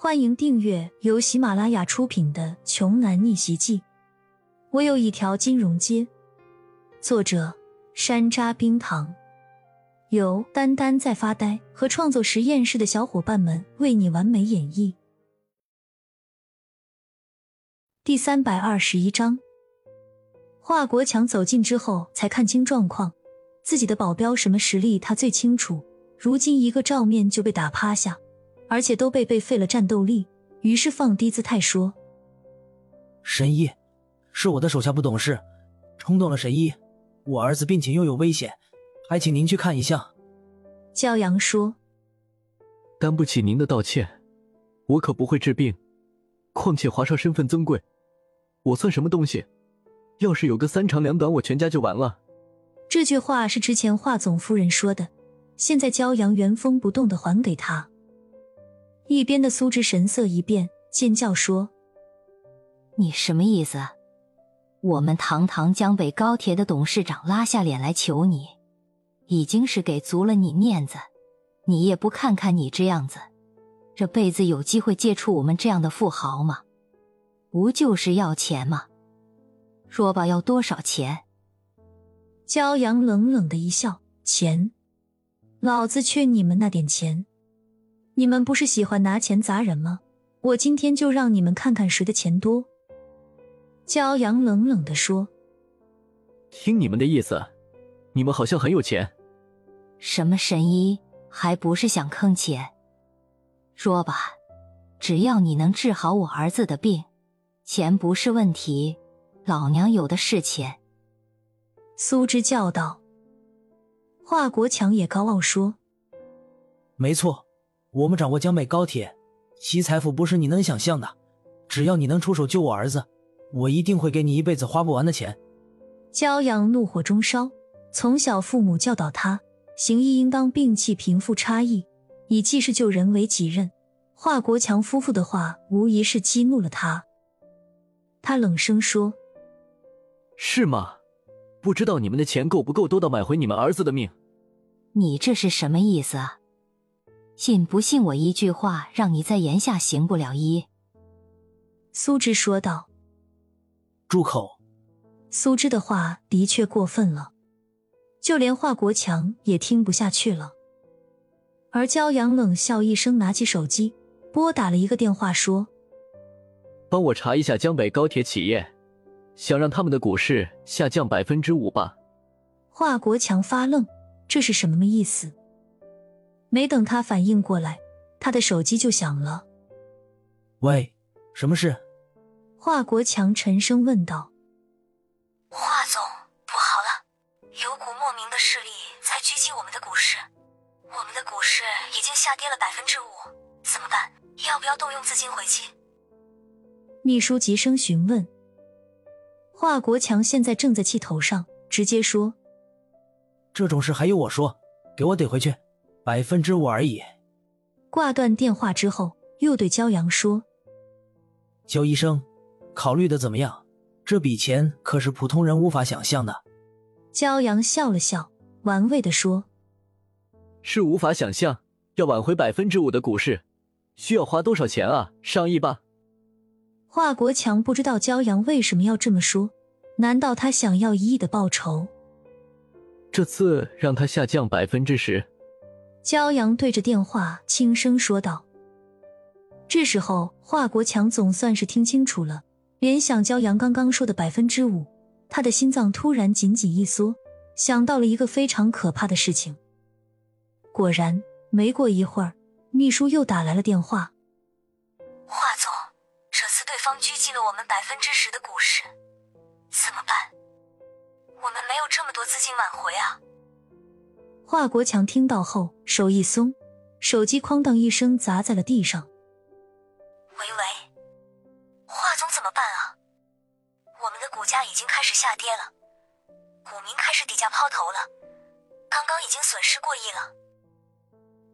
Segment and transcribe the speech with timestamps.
[0.00, 3.78] 欢迎订阅由喜马拉雅出品的《穷男逆袭记》。
[4.70, 6.06] 我有一条金融街。
[7.00, 7.52] 作者：
[7.94, 9.12] 山楂冰糖，
[10.10, 14.94] 由丹丹在发呆和创作实验室的小伙伴们为你完美演绎。
[18.04, 19.40] 第三百二十一章，
[20.60, 23.12] 华国强走近之后才看清状况，
[23.64, 25.84] 自己的保镖什么实力他最清楚。
[26.16, 28.16] 如今一个照面就被打趴下。
[28.68, 30.26] 而且都被被废了战斗力，
[30.60, 31.94] 于是放低姿态说
[33.22, 33.70] ：“神医，
[34.32, 35.38] 是我的手下不懂事，
[35.96, 36.72] 冲动了神医。
[37.24, 38.52] 我儿子病情又有危险，
[39.08, 40.10] 还请您去看一下。”
[40.94, 41.74] 骄阳说
[43.00, 44.08] ：“担不起您的道歉，
[44.86, 45.74] 我可不会治病。
[46.52, 47.80] 况且华少身份尊贵，
[48.62, 49.44] 我算什么东西？
[50.18, 52.18] 要是有个三长两短，我全家就完了。”
[52.88, 55.08] 这句话是之前华总夫人说的，
[55.56, 57.88] 现在骄阳原封不动的还给他。
[59.08, 61.70] 一边的苏芝神色一变，尖叫说
[62.98, 63.78] ：“你什么意思？
[64.82, 68.46] 我们堂堂江北高铁的董事长拉下脸来求你，
[69.26, 70.98] 已经是给足了你面子，
[71.66, 73.18] 你也不看看你这样子，
[73.96, 76.58] 这辈子有机会接触我们这样的富豪吗？
[77.50, 78.84] 不就是要钱吗？
[79.88, 81.20] 说吧，要多少钱？”
[82.46, 84.70] 骄阳冷冷的一笑：“钱，
[85.60, 87.24] 老子缺你们那点钱。”
[88.18, 90.00] 你们不是喜欢拿钱砸人吗？
[90.40, 92.64] 我今天就让你们看看谁的钱多。”
[93.86, 95.28] 骄阳冷冷的说。
[96.50, 97.40] “听你们的意思，
[98.14, 99.08] 你们好像很有钱。
[100.00, 100.98] 什么神医，
[101.30, 102.68] 还不是想坑钱？
[103.76, 104.32] 说吧，
[104.98, 107.04] 只要你能治好我儿子的病，
[107.62, 108.96] 钱不是问题。
[109.44, 110.74] 老娘有的是钱。”
[111.96, 113.00] 苏芝叫道。
[114.24, 115.76] 华国强也高傲说
[116.98, 117.44] ：“没错。”
[117.90, 119.16] 我们掌握江北高铁，
[119.58, 121.08] 其财富不是你能想象的。
[121.68, 123.04] 只要你能出手救我儿子，
[123.52, 125.38] 我一定会给你一辈子花不完的钱。
[126.12, 127.50] 骄阳怒火中烧，
[127.90, 129.40] 从小父母教导他，
[129.74, 131.86] 行医应当摒弃贫富差异，
[132.28, 133.70] 以济世救人为己任。
[134.14, 137.04] 华国强夫妇的话，无疑是激怒了他。
[138.20, 139.14] 他冷声说
[140.36, 140.96] ：“是吗？
[141.62, 144.10] 不知道你们的钱够不够多到买回你们儿子的命？
[144.92, 146.38] 你这是什么意思啊？”
[147.38, 150.66] 信不信我一句话，让你在檐下行不了医？”
[151.94, 152.88] 苏芝说道。
[154.08, 154.58] “住口！”
[155.30, 157.30] 苏芝的话的确过分了，
[158.20, 160.50] 就连华国强也听不下去了。
[161.70, 163.94] 而骄阳冷笑一声，拿起手机
[164.32, 165.68] 拨打了一个电话，说
[166.90, 168.66] ：“帮我查一下江北高铁企业，
[169.36, 171.94] 想让他们的股市下降百分之五吧。”
[172.68, 173.86] 华国强发愣，
[174.26, 175.30] 这是什么意思？
[176.50, 177.78] 没等他反应过来，
[178.18, 179.44] 他的手机就响了。
[180.60, 180.94] 喂，
[181.34, 181.76] 什么事？
[182.58, 184.30] 华国强沉声问道。
[185.48, 186.02] 华总，
[186.46, 187.04] 不好了，
[187.64, 188.70] 有股莫名的势力
[189.00, 190.18] 在狙击我们的股市，
[190.84, 193.04] 我们的股市已经下跌了百分之五，
[193.62, 194.12] 怎么办？
[194.48, 195.62] 要不要动用资金回击？
[197.02, 198.26] 秘书急声询问。
[199.54, 202.34] 华国强现在正在气头上，直接说
[203.54, 204.58] ：“这种事还用我说？
[204.96, 205.54] 给我怼回去！”
[206.08, 207.02] 百分之五而已。
[207.90, 210.42] 挂断电话之后，又对焦阳说
[211.68, 212.22] ：“焦医生，
[212.72, 213.66] 考虑的怎么样？
[214.06, 216.34] 这笔钱可是普通人无法想象的。”
[217.12, 218.30] 焦阳笑了笑，
[218.62, 219.44] 玩味的说
[220.64, 221.58] ：“是无法想象，
[221.96, 223.42] 要挽回百分之五的股市，
[223.96, 225.12] 需要花多少钱啊？
[225.20, 225.82] 上亿吧。”
[226.88, 229.50] 华国强不知道焦阳为什么要这么说，
[229.98, 231.86] 难道他想要一亿的报酬？
[233.12, 235.22] 这次让他下降百分之十。
[236.08, 238.42] 骄阳对着电话轻声说道。
[239.68, 242.40] 这时候，华国强总算是听清楚了，
[242.78, 244.86] 联想骄阳刚刚说的百分之五，
[245.28, 247.14] 他的心脏突然紧紧一缩，
[247.54, 249.58] 想到了一个非常可怕的事情。
[250.72, 252.32] 果然，没过一会儿，
[252.70, 254.10] 秘书又打来了电话。
[255.26, 255.70] 华总，
[256.30, 258.82] 这次对方狙击了我们百分之十的股市，
[259.68, 260.16] 怎么办？
[261.36, 263.20] 我们没有这么多资金挽回啊。
[264.50, 266.54] 华国强听到后，手一松，
[267.00, 269.02] 手机哐当一声砸在了地上。
[269.02, 270.64] 喂喂，
[271.84, 272.96] 华总怎么办啊？
[274.02, 275.68] 我们的股价已经开始下跌了，
[276.64, 278.08] 股民开始底价抛投了，
[278.88, 280.32] 刚刚已经损失过亿了。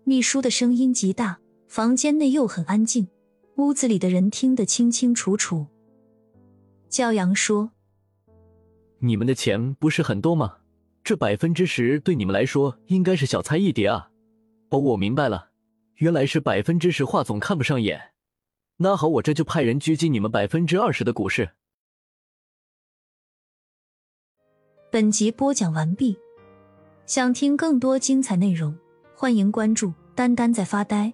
[0.04, 3.10] 秘书的声音极大，房间内又很安静，
[3.56, 5.66] 屋子里的人听得清清楚楚。
[6.88, 7.72] 骄阳说
[9.02, 10.58] ：“你们的钱不是很多吗？”
[11.04, 14.10] 这百分之十对你们来说应该是小菜一碟啊！
[14.70, 15.50] 哦，我明白了，
[15.96, 18.14] 原来是百分之十，华总看不上眼，
[18.78, 21.50] 那好，我这就派人狙击你们百分之二十的股市。
[24.90, 26.16] 本集播讲完毕，
[27.04, 28.74] 想听更多精彩内容，
[29.14, 31.12] 欢迎关注“丹丹在发呆”。